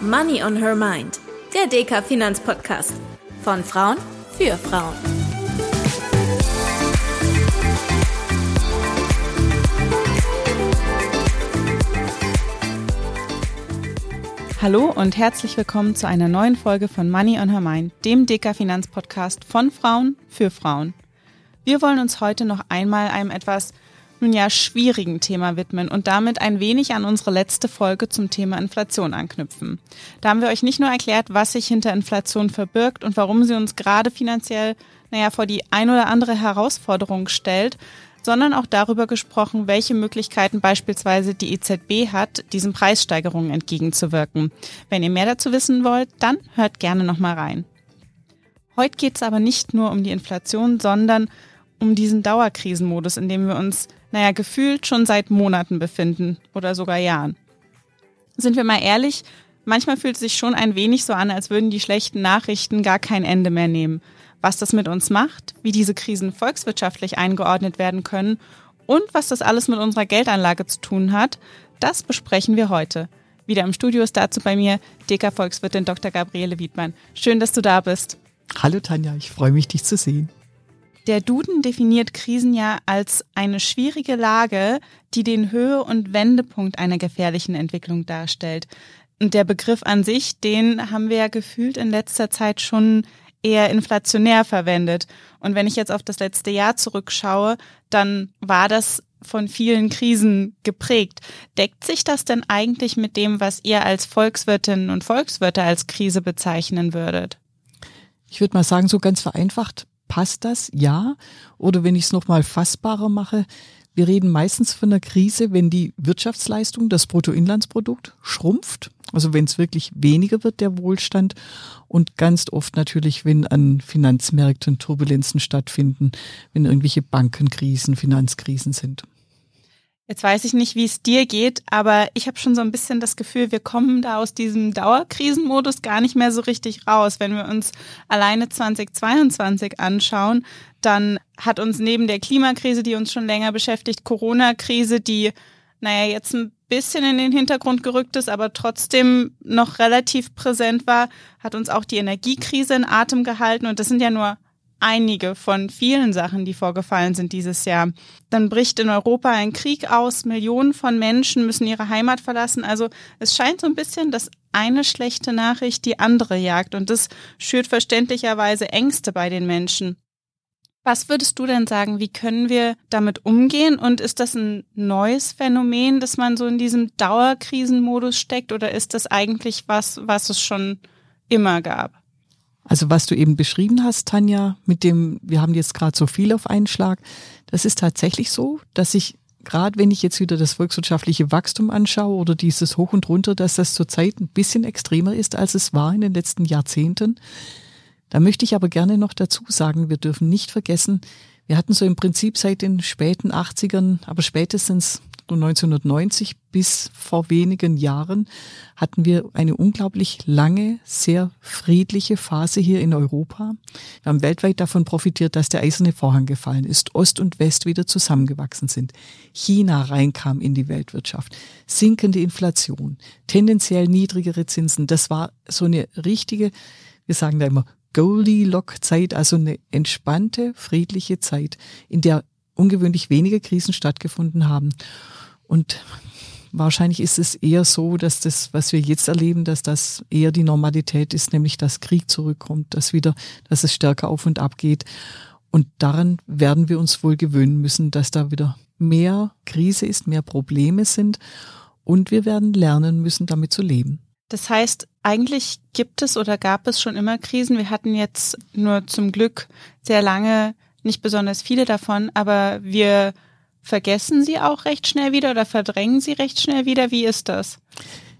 [0.00, 1.18] Money on Her Mind,
[1.52, 2.94] der DK Finanzpodcast.
[3.42, 3.96] Von Frauen
[4.30, 4.94] für Frauen.
[14.62, 18.54] Hallo und herzlich willkommen zu einer neuen Folge von Money on Her Mind, dem DK
[18.54, 20.94] Finanzpodcast von Frauen für Frauen.
[21.64, 23.72] Wir wollen uns heute noch einmal einem etwas
[24.20, 28.58] nun ja schwierigen Thema widmen und damit ein wenig an unsere letzte Folge zum Thema
[28.58, 29.78] Inflation anknüpfen.
[30.20, 33.54] Da haben wir euch nicht nur erklärt, was sich hinter Inflation verbirgt und warum sie
[33.54, 34.76] uns gerade finanziell,
[35.10, 37.78] naja, vor die ein oder andere Herausforderung stellt,
[38.22, 44.52] sondern auch darüber gesprochen, welche Möglichkeiten beispielsweise die EZB hat, diesen Preissteigerungen entgegenzuwirken.
[44.90, 47.64] Wenn ihr mehr dazu wissen wollt, dann hört gerne nochmal rein.
[48.76, 51.28] Heute geht es aber nicht nur um die Inflation, sondern
[51.80, 56.96] um diesen Dauerkrisenmodus, in dem wir uns naja, gefühlt schon seit Monaten befinden oder sogar
[56.96, 57.36] Jahren.
[58.36, 59.24] Sind wir mal ehrlich,
[59.64, 62.98] manchmal fühlt es sich schon ein wenig so an, als würden die schlechten Nachrichten gar
[62.98, 64.00] kein Ende mehr nehmen.
[64.40, 68.38] Was das mit uns macht, wie diese Krisen volkswirtschaftlich eingeordnet werden können
[68.86, 71.38] und was das alles mit unserer Geldanlage zu tun hat,
[71.80, 73.08] das besprechen wir heute.
[73.46, 74.78] Wieder im Studio ist dazu bei mir
[75.10, 76.10] DK Volkswirtin Dr.
[76.10, 76.94] Gabriele Wiedmann.
[77.14, 78.18] Schön, dass du da bist.
[78.62, 80.28] Hallo Tanja, ich freue mich, dich zu sehen.
[81.08, 84.78] Der Duden definiert Krisen ja als eine schwierige Lage,
[85.14, 88.68] die den Höhe- und Wendepunkt einer gefährlichen Entwicklung darstellt.
[89.18, 93.06] Und der Begriff an sich, den haben wir ja gefühlt in letzter Zeit schon
[93.42, 95.06] eher inflationär verwendet.
[95.40, 97.56] Und wenn ich jetzt auf das letzte Jahr zurückschaue,
[97.88, 101.20] dann war das von vielen Krisen geprägt.
[101.56, 106.20] Deckt sich das denn eigentlich mit dem, was ihr als Volkswirtinnen und Volkswirte als Krise
[106.20, 107.38] bezeichnen würdet?
[108.30, 110.70] Ich würde mal sagen, so ganz vereinfacht, Passt das?
[110.74, 111.16] Ja.
[111.58, 113.46] Oder wenn ich es nochmal fassbarer mache,
[113.94, 118.90] wir reden meistens von einer Krise, wenn die Wirtschaftsleistung, das Bruttoinlandsprodukt schrumpft.
[119.12, 121.34] Also wenn es wirklich weniger wird, der Wohlstand.
[121.88, 126.12] Und ganz oft natürlich, wenn an Finanzmärkten Turbulenzen stattfinden,
[126.52, 129.02] wenn irgendwelche Bankenkrisen, Finanzkrisen sind.
[130.10, 132.98] Jetzt weiß ich nicht, wie es dir geht, aber ich habe schon so ein bisschen
[132.98, 137.20] das Gefühl, wir kommen da aus diesem Dauerkrisenmodus gar nicht mehr so richtig raus.
[137.20, 137.72] Wenn wir uns
[138.08, 140.46] alleine 2022 anschauen,
[140.80, 145.32] dann hat uns neben der Klimakrise, die uns schon länger beschäftigt, Corona-Krise, die,
[145.80, 151.10] naja, jetzt ein bisschen in den Hintergrund gerückt ist, aber trotzdem noch relativ präsent war,
[151.38, 153.66] hat uns auch die Energiekrise in Atem gehalten.
[153.66, 154.38] Und das sind ja nur
[154.80, 157.90] einige von vielen Sachen, die vorgefallen sind dieses Jahr.
[158.30, 162.64] Dann bricht in Europa ein Krieg aus, Millionen von Menschen müssen ihre Heimat verlassen.
[162.64, 167.08] Also es scheint so ein bisschen, dass eine schlechte Nachricht die andere jagt und das
[167.38, 169.96] schürt verständlicherweise Ängste bei den Menschen.
[170.84, 175.32] Was würdest du denn sagen, wie können wir damit umgehen und ist das ein neues
[175.32, 180.40] Phänomen, dass man so in diesem Dauerkrisenmodus steckt oder ist das eigentlich was, was es
[180.40, 180.80] schon
[181.28, 181.97] immer gab?
[182.68, 186.32] Also was du eben beschrieben hast, Tanja, mit dem, wir haben jetzt gerade so viel
[186.32, 187.00] auf einen Schlag,
[187.46, 192.14] das ist tatsächlich so, dass ich gerade wenn ich jetzt wieder das volkswirtschaftliche Wachstum anschaue
[192.14, 195.94] oder dieses Hoch und Runter, dass das zurzeit ein bisschen extremer ist, als es war
[195.94, 197.18] in den letzten Jahrzehnten.
[198.10, 201.00] Da möchte ich aber gerne noch dazu sagen, wir dürfen nicht vergessen,
[201.46, 205.00] wir hatten so im Prinzip seit den späten 80ern, aber spätestens
[205.34, 208.28] 1990 bis vor wenigen Jahren
[208.76, 213.52] hatten wir eine unglaublich lange, sehr friedliche Phase hier in Europa.
[214.02, 217.86] Wir haben weltweit davon profitiert, dass der eiserne Vorhang gefallen ist, Ost und West wieder
[217.86, 218.92] zusammengewachsen sind,
[219.32, 224.86] China reinkam in die Weltwirtschaft, sinkende Inflation, tendenziell niedrigere Zinsen.
[224.86, 226.50] Das war so eine richtige,
[227.06, 227.64] wir sagen da immer,
[227.94, 231.56] Goldilocks-Zeit, also eine entspannte, friedliche Zeit,
[231.88, 232.24] in der
[232.58, 234.70] ungewöhnlich wenige Krisen stattgefunden haben.
[235.46, 235.80] Und
[236.52, 240.44] wahrscheinlich ist es eher so, dass das, was wir jetzt erleben, dass das eher die
[240.44, 243.14] Normalität ist, nämlich dass Krieg zurückkommt, dass wieder,
[243.48, 244.84] dass es stärker auf und ab geht.
[245.50, 250.22] Und daran werden wir uns wohl gewöhnen müssen, dass da wieder mehr Krise ist, mehr
[250.22, 251.18] Probleme sind.
[251.84, 254.00] Und wir werden lernen müssen, damit zu leben.
[254.28, 257.56] Das heißt, eigentlich gibt es oder gab es schon immer Krisen.
[257.56, 259.48] Wir hatten jetzt nur zum Glück
[259.80, 260.54] sehr lange
[260.88, 263.14] nicht besonders viele davon, aber wir
[263.62, 266.90] vergessen sie auch recht schnell wieder oder verdrängen sie recht schnell wieder?
[266.90, 267.58] Wie ist das?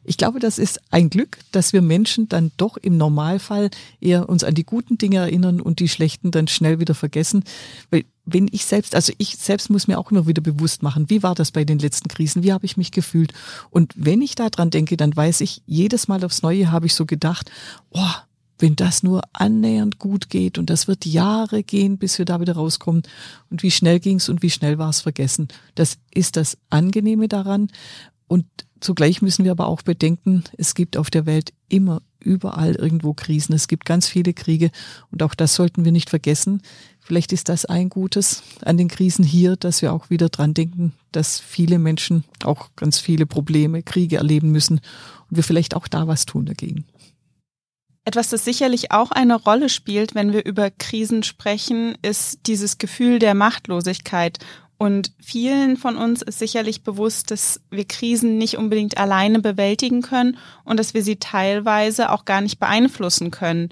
[0.05, 3.69] Ich glaube, das ist ein Glück, dass wir Menschen dann doch im Normalfall
[4.01, 7.45] eher uns an die guten Dinge erinnern und die schlechten dann schnell wieder vergessen.
[7.91, 11.23] Weil wenn ich selbst, also ich selbst muss mir auch immer wieder bewusst machen, wie
[11.23, 12.43] war das bei den letzten Krisen?
[12.43, 13.35] Wie habe ich mich gefühlt?
[13.69, 16.95] Und wenn ich da dran denke, dann weiß ich, jedes Mal aufs Neue habe ich
[16.95, 17.51] so gedacht,
[17.91, 18.15] oh,
[18.59, 22.55] wenn das nur annähernd gut geht und das wird Jahre gehen, bis wir da wieder
[22.55, 23.03] rauskommen.
[23.51, 25.49] Und wie schnell ging's und wie schnell war es vergessen.
[25.75, 27.71] Das ist das Angenehme daran.
[28.27, 28.47] Und
[28.81, 33.55] zugleich müssen wir aber auch bedenken, es gibt auf der Welt immer überall irgendwo Krisen.
[33.55, 34.71] Es gibt ganz viele Kriege
[35.11, 36.63] und auch das sollten wir nicht vergessen.
[37.01, 40.93] Vielleicht ist das ein Gutes an den Krisen hier, dass wir auch wieder dran denken,
[41.13, 44.81] dass viele Menschen auch ganz viele Probleme, Kriege erleben müssen
[45.31, 46.85] und wir vielleicht auch da was tun dagegen.
[48.09, 53.19] Etwas, das sicherlich auch eine Rolle spielt, wenn wir über Krisen sprechen, ist dieses Gefühl
[53.19, 54.39] der Machtlosigkeit.
[54.79, 60.39] Und vielen von uns ist sicherlich bewusst, dass wir Krisen nicht unbedingt alleine bewältigen können
[60.65, 63.69] und dass wir sie teilweise auch gar nicht beeinflussen können.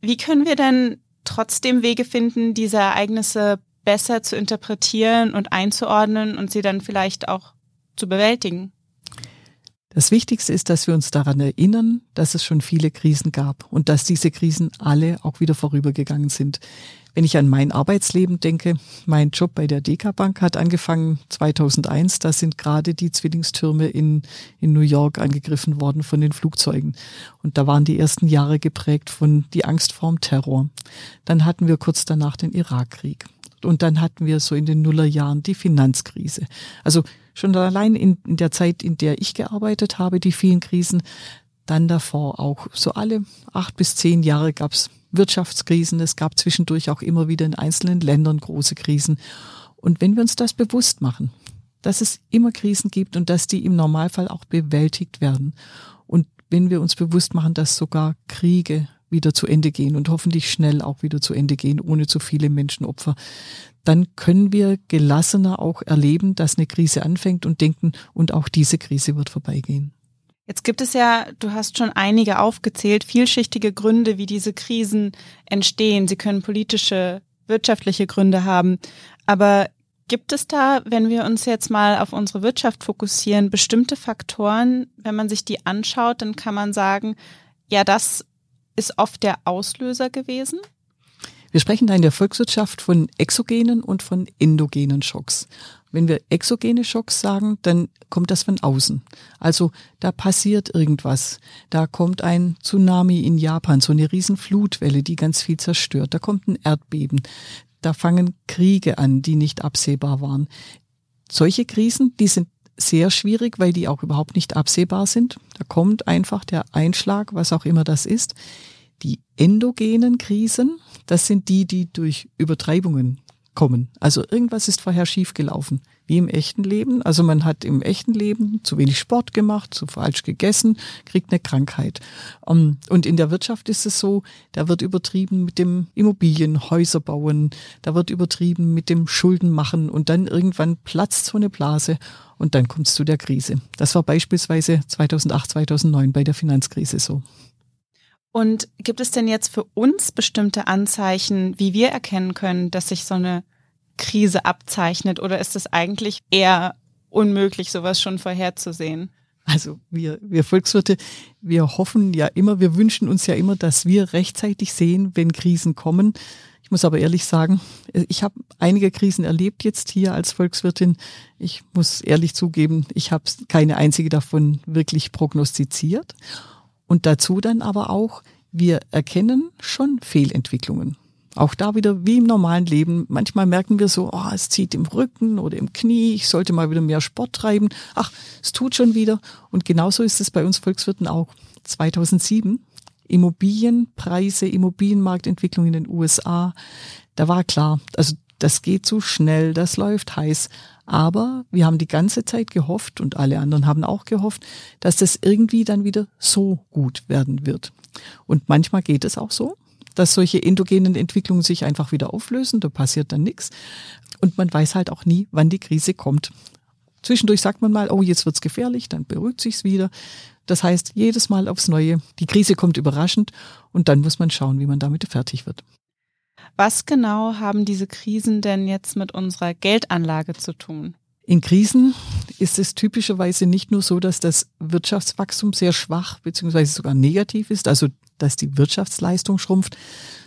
[0.00, 6.50] Wie können wir denn trotzdem Wege finden, diese Ereignisse besser zu interpretieren und einzuordnen und
[6.50, 7.52] sie dann vielleicht auch
[7.94, 8.72] zu bewältigen?
[9.98, 13.88] Das Wichtigste ist, dass wir uns daran erinnern, dass es schon viele Krisen gab und
[13.88, 16.60] dass diese Krisen alle auch wieder vorübergegangen sind.
[17.14, 18.74] Wenn ich an mein Arbeitsleben denke,
[19.06, 22.20] mein Job bei der DK Bank hat angefangen 2001.
[22.20, 24.22] Da sind gerade die Zwillingstürme in,
[24.60, 26.94] in New York angegriffen worden von den Flugzeugen.
[27.42, 30.68] Und da waren die ersten Jahre geprägt von die Angst vorm Terror.
[31.24, 33.24] Dann hatten wir kurz danach den Irakkrieg.
[33.64, 36.46] Und dann hatten wir so in den Nullerjahren die Finanzkrise.
[36.84, 37.02] Also
[37.38, 41.02] schon allein in, in der Zeit, in der ich gearbeitet habe, die vielen Krisen,
[41.66, 46.00] dann davor auch so alle acht bis zehn Jahre gab's Wirtschaftskrisen.
[46.00, 49.18] Es gab zwischendurch auch immer wieder in einzelnen Ländern große Krisen.
[49.76, 51.30] Und wenn wir uns das bewusst machen,
[51.82, 55.54] dass es immer Krisen gibt und dass die im Normalfall auch bewältigt werden.
[56.06, 60.50] Und wenn wir uns bewusst machen, dass sogar Kriege wieder zu Ende gehen und hoffentlich
[60.50, 63.14] schnell auch wieder zu Ende gehen, ohne zu viele Menschenopfer,
[63.84, 68.78] dann können wir gelassener auch erleben, dass eine Krise anfängt und denken, und auch diese
[68.78, 69.92] Krise wird vorbeigehen.
[70.46, 75.12] Jetzt gibt es ja, du hast schon einige aufgezählt, vielschichtige Gründe, wie diese Krisen
[75.44, 76.08] entstehen.
[76.08, 78.78] Sie können politische, wirtschaftliche Gründe haben.
[79.26, 79.68] Aber
[80.08, 85.14] gibt es da, wenn wir uns jetzt mal auf unsere Wirtschaft fokussieren, bestimmte Faktoren, wenn
[85.14, 87.14] man sich die anschaut, dann kann man sagen,
[87.70, 88.24] ja, das
[88.78, 90.60] ist oft der Auslöser gewesen?
[91.50, 95.48] Wir sprechen da in der Volkswirtschaft von exogenen und von endogenen Schocks.
[95.90, 99.02] Wenn wir exogene Schocks sagen, dann kommt das von außen.
[99.38, 99.70] Also
[100.00, 101.40] da passiert irgendwas.
[101.70, 106.12] Da kommt ein Tsunami in Japan, so eine riesen Flutwelle, die ganz viel zerstört.
[106.12, 107.22] Da kommt ein Erdbeben.
[107.80, 110.48] Da fangen Kriege an, die nicht absehbar waren.
[111.30, 112.48] Solche Krisen, die sind
[112.78, 115.36] sehr schwierig, weil die auch überhaupt nicht absehbar sind.
[115.58, 118.34] Da kommt einfach der Einschlag, was auch immer das ist.
[119.02, 123.20] Die endogenen Krisen, das sind die, die durch Übertreibungen
[123.58, 123.88] kommen.
[123.98, 127.02] Also irgendwas ist vorher schiefgelaufen, wie im echten Leben.
[127.02, 131.40] Also man hat im echten Leben zu wenig Sport gemacht, zu falsch gegessen, kriegt eine
[131.40, 131.98] Krankheit.
[132.46, 134.22] Ähm, und in der Wirtschaft ist es so,
[134.52, 137.50] da wird übertrieben mit dem Immobilienhäuser bauen,
[137.82, 141.98] da wird übertrieben mit dem Schulden machen und dann irgendwann platzt so eine Blase
[142.38, 143.56] und dann kommt es zu der Krise.
[143.76, 147.22] Das war beispielsweise 2008, 2009 bei der Finanzkrise so.
[148.30, 153.04] Und gibt es denn jetzt für uns bestimmte Anzeichen, wie wir erkennen können, dass sich
[153.04, 153.42] so eine
[153.96, 155.20] Krise abzeichnet?
[155.20, 156.76] Oder ist es eigentlich eher
[157.10, 159.10] unmöglich, sowas schon vorherzusehen?
[159.44, 160.98] Also wir, wir Volkswirte,
[161.40, 165.74] wir hoffen ja immer, wir wünschen uns ja immer, dass wir rechtzeitig sehen, wenn Krisen
[165.74, 166.12] kommen.
[166.68, 167.62] Ich muss aber ehrlich sagen,
[167.94, 170.98] ich habe einige Krisen erlebt jetzt hier als Volkswirtin.
[171.38, 176.14] Ich muss ehrlich zugeben, ich habe keine einzige davon wirklich prognostiziert.
[176.86, 180.98] Und dazu dann aber auch, wir erkennen schon Fehlentwicklungen.
[181.36, 183.06] Auch da wieder wie im normalen Leben.
[183.08, 186.70] Manchmal merken wir so, oh, es zieht im Rücken oder im Knie, ich sollte mal
[186.70, 187.70] wieder mehr Sport treiben.
[187.94, 188.12] Ach,
[188.42, 189.22] es tut schon wieder.
[189.48, 191.28] Und genauso ist es bei uns Volkswirten auch.
[191.64, 192.60] 2007,
[193.08, 196.54] Immobilienpreise, Immobilienmarktentwicklung in den USA,
[197.16, 200.48] da war klar, also das geht zu schnell, das läuft heiß.
[200.86, 204.46] Aber wir haben die ganze Zeit gehofft und alle anderen haben auch gehofft,
[204.80, 207.72] dass das irgendwie dann wieder so gut werden wird.
[208.26, 209.56] Und manchmal geht es auch so,
[209.94, 213.50] dass solche endogenen Entwicklungen sich einfach wieder auflösen, da passiert dann nichts.
[214.20, 216.30] Und man weiß halt auch nie, wann die Krise kommt.
[217.02, 219.90] Zwischendurch sagt man mal, oh, jetzt wird's gefährlich, dann beruhigt sich's wieder.
[220.46, 223.32] Das heißt, jedes Mal aufs Neue, die Krise kommt überraschend
[223.72, 225.62] und dann muss man schauen, wie man damit fertig wird.
[226.56, 230.94] Was genau haben diese Krisen denn jetzt mit unserer Geldanlage zu tun?
[231.22, 231.94] In Krisen
[232.38, 237.68] ist es typischerweise nicht nur so, dass das Wirtschaftswachstum sehr schwach beziehungsweise sogar negativ ist,
[237.68, 237.88] also
[238.18, 239.76] dass die Wirtschaftsleistung schrumpft,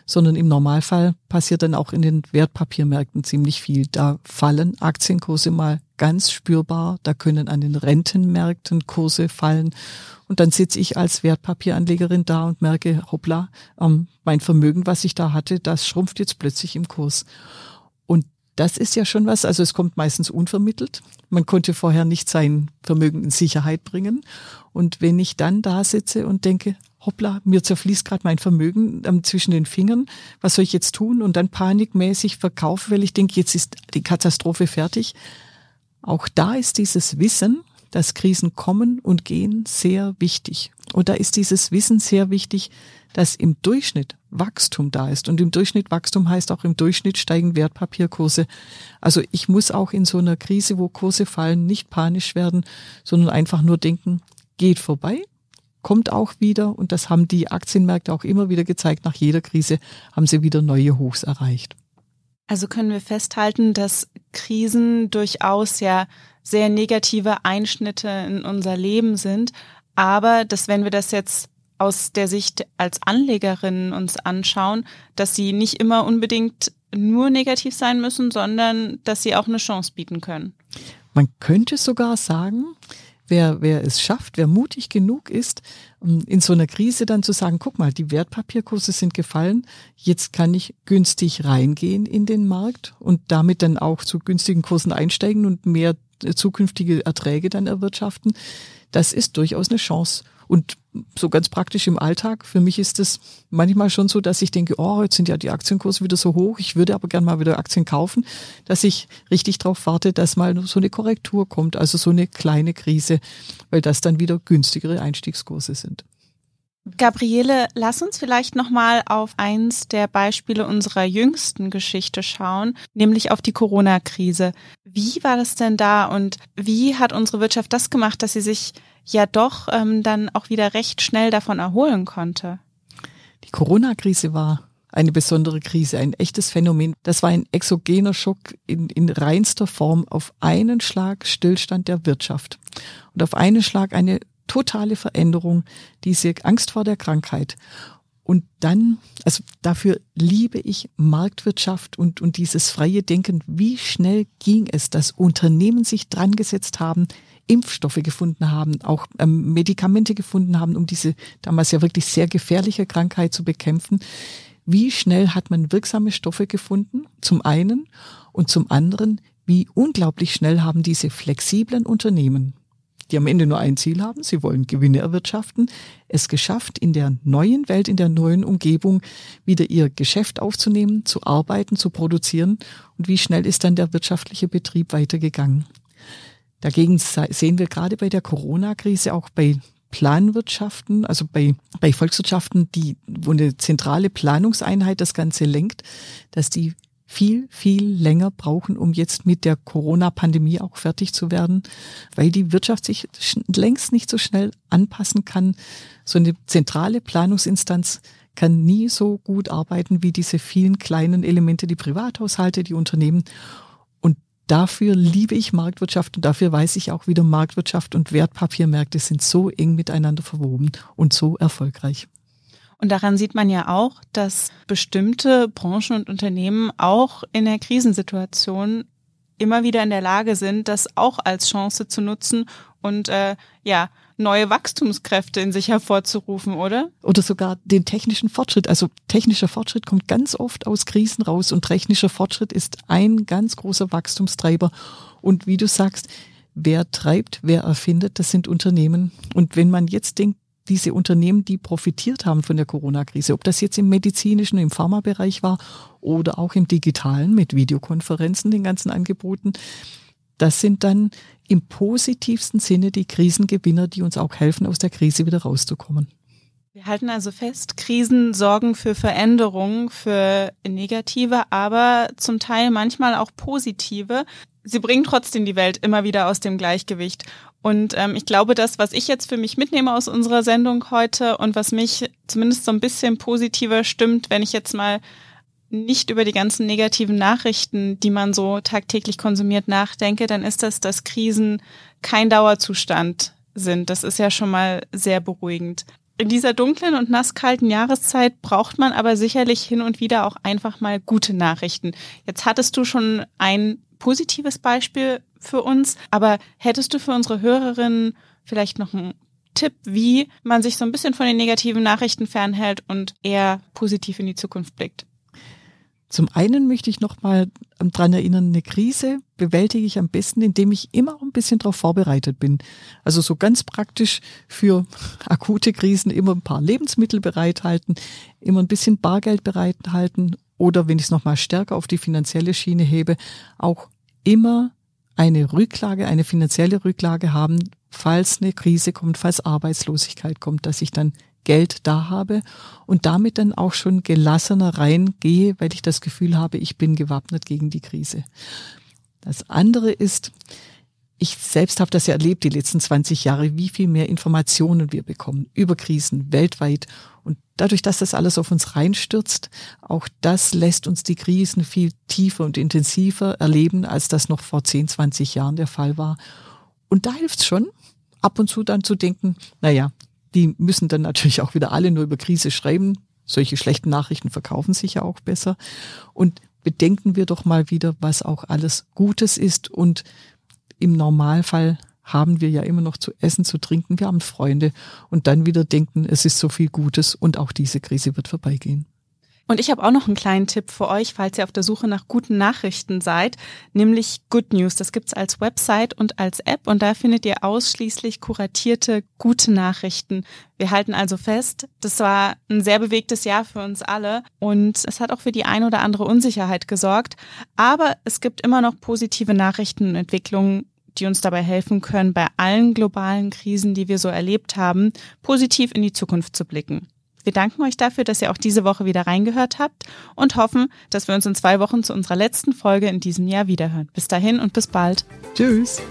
[0.06, 3.86] sondern im Normalfall passiert dann auch in den Wertpapiermärkten ziemlich viel.
[3.92, 9.74] Da fallen Aktienkurse mal ganz spürbar, da können an den Rentenmärkten Kurse fallen
[10.32, 13.50] und dann sitze ich als Wertpapieranlegerin da und merke, hoppla,
[13.82, 17.26] ähm, mein Vermögen, was ich da hatte, das schrumpft jetzt plötzlich im Kurs.
[18.06, 19.44] Und das ist ja schon was.
[19.44, 21.02] Also es kommt meistens unvermittelt.
[21.30, 24.22] Man konnte vorher nicht sein Vermögen in Sicherheit bringen.
[24.72, 29.24] Und wenn ich dann da sitze und denke, hoppla, mir zerfließt gerade mein Vermögen ähm,
[29.24, 30.05] zwischen den Fingern,
[30.39, 31.22] was soll ich jetzt tun?
[31.22, 35.13] Und dann panikmäßig verkaufe, weil ich denke, jetzt ist die Katastrophe fertig.
[36.01, 40.72] Auch da ist dieses Wissen, dass Krisen kommen und gehen, sehr wichtig.
[40.93, 42.72] Und da ist dieses Wissen sehr wichtig,
[43.13, 45.27] dass im Durchschnitt Wachstum da ist.
[45.27, 48.48] Und im Durchschnitt Wachstum heißt auch im Durchschnitt steigen Wertpapierkurse.
[49.01, 52.63] Also ich muss auch in so einer Krise, wo Kurse fallen, nicht panisch werden,
[53.03, 54.22] sondern einfach nur denken,
[54.58, 55.22] geht vorbei,
[55.82, 56.78] kommt auch wieder.
[56.78, 59.06] Und das haben die Aktienmärkte auch immer wieder gezeigt.
[59.06, 59.80] Nach jeder Krise
[60.14, 61.76] haben sie wieder neue Hochs erreicht.
[62.48, 66.08] Also können wir festhalten, dass Krisen durchaus ja
[66.44, 69.52] sehr negative Einschnitte in unser Leben sind,
[69.96, 74.86] aber dass wenn wir das jetzt aus der Sicht als Anlegerinnen uns anschauen,
[75.16, 79.94] dass sie nicht immer unbedingt nur negativ sein müssen, sondern dass sie auch eine Chance
[79.96, 80.54] bieten können.
[81.14, 82.66] Man könnte sogar sagen,
[83.32, 85.64] wer, wer es schafft, wer mutig genug ist,
[86.02, 90.54] in so einer Krise dann zu sagen, guck mal, die Wertpapierkurse sind gefallen, jetzt kann
[90.54, 95.66] ich günstig reingehen in den Markt und damit dann auch zu günstigen Kursen einsteigen und
[95.66, 95.96] mehr
[96.36, 98.34] zukünftige Erträge dann erwirtschaften.
[98.92, 100.24] Das ist durchaus eine Chance.
[100.48, 100.78] Und
[101.18, 103.20] so ganz praktisch im Alltag, für mich ist es
[103.50, 106.60] manchmal schon so, dass ich denke, oh, jetzt sind ja die Aktienkurse wieder so hoch,
[106.60, 108.26] ich würde aber gerne mal wieder Aktien kaufen,
[108.66, 112.74] dass ich richtig darauf warte, dass mal so eine Korrektur kommt, also so eine kleine
[112.74, 113.20] Krise,
[113.70, 116.04] weil das dann wieder günstigere Einstiegskurse sind.
[116.98, 123.42] Gabriele, lass uns vielleicht nochmal auf eins der Beispiele unserer jüngsten Geschichte schauen, nämlich auf
[123.42, 124.52] die Corona-Krise.
[124.84, 128.74] Wie war das denn da und wie hat unsere Wirtschaft das gemacht, dass sie sich
[129.06, 132.60] ja doch ähm, dann auch wieder recht schnell davon erholen konnte.
[133.44, 136.94] Die Corona-Krise war eine besondere Krise, ein echtes Phänomen.
[137.04, 142.60] Das war ein exogener Schock in, in reinster Form auf einen Schlag Stillstand der Wirtschaft
[143.14, 145.64] und auf einen Schlag eine totale Veränderung,
[146.04, 147.56] diese Angst vor der Krankheit.
[148.24, 153.44] Und dann, also dafür liebe ich Marktwirtschaft und, und dieses freie Denken.
[153.48, 157.08] Wie schnell ging es, dass Unternehmen sich dran gesetzt haben,
[157.48, 162.86] Impfstoffe gefunden haben, auch ähm, Medikamente gefunden haben, um diese damals ja wirklich sehr gefährliche
[162.86, 164.00] Krankheit zu bekämpfen.
[164.66, 167.08] Wie schnell hat man wirksame Stoffe gefunden?
[167.20, 167.88] Zum einen
[168.32, 172.54] und zum anderen, wie unglaublich schnell haben diese flexiblen Unternehmen,
[173.12, 175.70] die am Ende nur ein Ziel haben, sie wollen Gewinne erwirtschaften,
[176.08, 179.01] es geschafft, in der neuen Welt, in der neuen Umgebung
[179.46, 182.58] wieder ihr Geschäft aufzunehmen, zu arbeiten, zu produzieren.
[182.98, 185.65] Und wie schnell ist dann der wirtschaftliche Betrieb weitergegangen.
[186.62, 189.58] Dagegen sehen wir gerade bei der Corona-Krise auch bei
[189.89, 195.84] Planwirtschaften, also bei, bei Volkswirtschaften, die, wo eine zentrale Planungseinheit das Ganze lenkt,
[196.32, 196.74] dass die
[197.12, 201.63] viel, viel länger brauchen, um jetzt mit der Corona-Pandemie auch fertig zu werden,
[202.15, 203.08] weil die Wirtschaft sich
[203.53, 205.56] längst nicht so schnell anpassen kann.
[206.06, 208.01] So eine zentrale Planungsinstanz
[208.36, 213.25] kann nie so gut arbeiten wie diese vielen kleinen Elemente, die Privathaushalte, die Unternehmen
[214.51, 219.50] dafür liebe ich Marktwirtschaft und dafür weiß ich auch wieder, Marktwirtschaft und Wertpapiermärkte sind so
[219.50, 222.08] eng miteinander verwoben und so erfolgreich.
[222.82, 228.86] Und daran sieht man ja auch, dass bestimmte Branchen und Unternehmen auch in der Krisensituation
[229.38, 232.46] immer wieder in der Lage sind, das auch als Chance zu nutzen
[232.82, 236.90] und äh, ja neue Wachstumskräfte in sich hervorzurufen, oder?
[237.02, 238.68] Oder sogar den technischen Fortschritt.
[238.68, 243.56] Also technischer Fortschritt kommt ganz oft aus Krisen raus und technischer Fortschritt ist ein ganz
[243.56, 244.72] großer Wachstumstreiber.
[245.22, 246.08] Und wie du sagst,
[246.56, 249.12] wer treibt, wer erfindet, das sind Unternehmen.
[249.34, 250.38] Und wenn man jetzt denkt,
[250.72, 255.44] diese Unternehmen, die profitiert haben von der Corona-Krise, ob das jetzt im medizinischen, im Pharmabereich
[255.44, 255.58] war
[256.00, 259.51] oder auch im digitalen mit Videokonferenzen, den ganzen Angeboten,
[260.38, 261.12] das sind dann
[261.50, 266.08] im positivsten Sinne die Krisengewinner, die uns auch helfen, aus der Krise wieder rauszukommen.
[266.72, 273.32] Wir halten also fest, Krisen sorgen für Veränderungen, für negative, aber zum Teil manchmal auch
[273.36, 274.24] positive.
[274.63, 277.25] Sie bringen trotzdem die Welt immer wieder aus dem Gleichgewicht.
[277.62, 281.38] Und ähm, ich glaube, das, was ich jetzt für mich mitnehme aus unserer Sendung heute
[281.38, 285.00] und was mich zumindest so ein bisschen positiver stimmt, wenn ich jetzt mal
[285.70, 290.80] nicht über die ganzen negativen Nachrichten, die man so tagtäglich konsumiert, nachdenke, dann ist das,
[290.80, 291.62] dass Krisen
[292.01, 293.89] kein Dauerzustand sind.
[293.89, 295.86] Das ist ja schon mal sehr beruhigend.
[296.18, 300.80] In dieser dunklen und nasskalten Jahreszeit braucht man aber sicherlich hin und wieder auch einfach
[300.80, 301.94] mal gute Nachrichten.
[302.27, 308.16] Jetzt hattest du schon ein positives Beispiel für uns, aber hättest du für unsere Hörerinnen
[308.44, 309.14] vielleicht noch einen
[309.54, 314.20] Tipp, wie man sich so ein bisschen von den negativen Nachrichten fernhält und eher positiv
[314.20, 315.06] in die Zukunft blickt?
[316.12, 320.90] Zum einen möchte ich nochmal dran erinnern, eine Krise bewältige ich am besten, indem ich
[320.92, 322.60] immer ein bisschen darauf vorbereitet bin.
[323.06, 324.20] Also so ganz praktisch
[324.50, 324.86] für
[325.26, 327.96] akute Krisen immer ein paar Lebensmittel bereithalten,
[328.42, 332.84] immer ein bisschen Bargeld bereithalten oder wenn ich es nochmal stärker auf die finanzielle Schiene
[332.84, 333.16] hebe,
[333.58, 333.88] auch
[334.26, 334.72] immer
[335.15, 340.91] eine Rücklage, eine finanzielle Rücklage haben, falls eine Krise kommt, falls Arbeitslosigkeit kommt, dass ich
[340.91, 341.13] dann
[341.44, 342.41] Geld da habe
[342.86, 347.46] und damit dann auch schon gelassener reingehe, weil ich das Gefühl habe, ich bin gewappnet
[347.46, 348.24] gegen die Krise.
[349.22, 350.32] Das andere ist,
[351.22, 355.04] ich selbst habe das ja erlebt die letzten 20 Jahre, wie viel mehr Informationen wir
[355.04, 356.88] bekommen über Krisen weltweit.
[357.24, 359.51] Und dadurch, dass das alles auf uns reinstürzt,
[359.82, 364.63] auch das lässt uns die Krisen viel tiefer und intensiver erleben, als das noch vor
[364.63, 366.18] 10, 20 Jahren der Fall war.
[366.90, 367.70] Und da hilft es schon,
[368.22, 369.92] ab und zu dann zu denken, naja,
[370.34, 372.98] die müssen dann natürlich auch wieder alle nur über Krise schreiben.
[373.25, 375.56] Solche schlechten Nachrichten verkaufen sich ja auch besser.
[376.16, 379.70] Und bedenken wir doch mal wieder, was auch alles Gutes ist.
[379.70, 380.04] Und
[380.82, 384.00] im Normalfall haben wir ja immer noch zu essen, zu trinken.
[384.00, 384.74] Wir haben Freunde.
[385.10, 388.86] Und dann wieder denken, es ist so viel Gutes und auch diese Krise wird vorbeigehen.
[389.48, 391.86] Und ich habe auch noch einen kleinen Tipp für euch, falls ihr auf der Suche
[391.86, 393.36] nach guten Nachrichten seid,
[393.74, 394.76] nämlich Good News.
[394.76, 400.24] Das gibt's als Website und als App und da findet ihr ausschließlich kuratierte gute Nachrichten.
[400.58, 405.02] Wir halten also fest, das war ein sehr bewegtes Jahr für uns alle und es
[405.02, 407.18] hat auch für die ein oder andere Unsicherheit gesorgt.
[407.58, 412.28] Aber es gibt immer noch positive Nachrichten und Entwicklungen, die uns dabei helfen können, bei
[412.38, 416.88] allen globalen Krisen, die wir so erlebt haben, positiv in die Zukunft zu blicken.
[417.24, 421.08] Wir danken euch dafür, dass ihr auch diese Woche wieder reingehört habt und hoffen, dass
[421.08, 423.90] wir uns in zwei Wochen zu unserer letzten Folge in diesem Jahr wiederhören.
[423.94, 425.06] Bis dahin und bis bald.
[425.36, 425.82] Tschüss.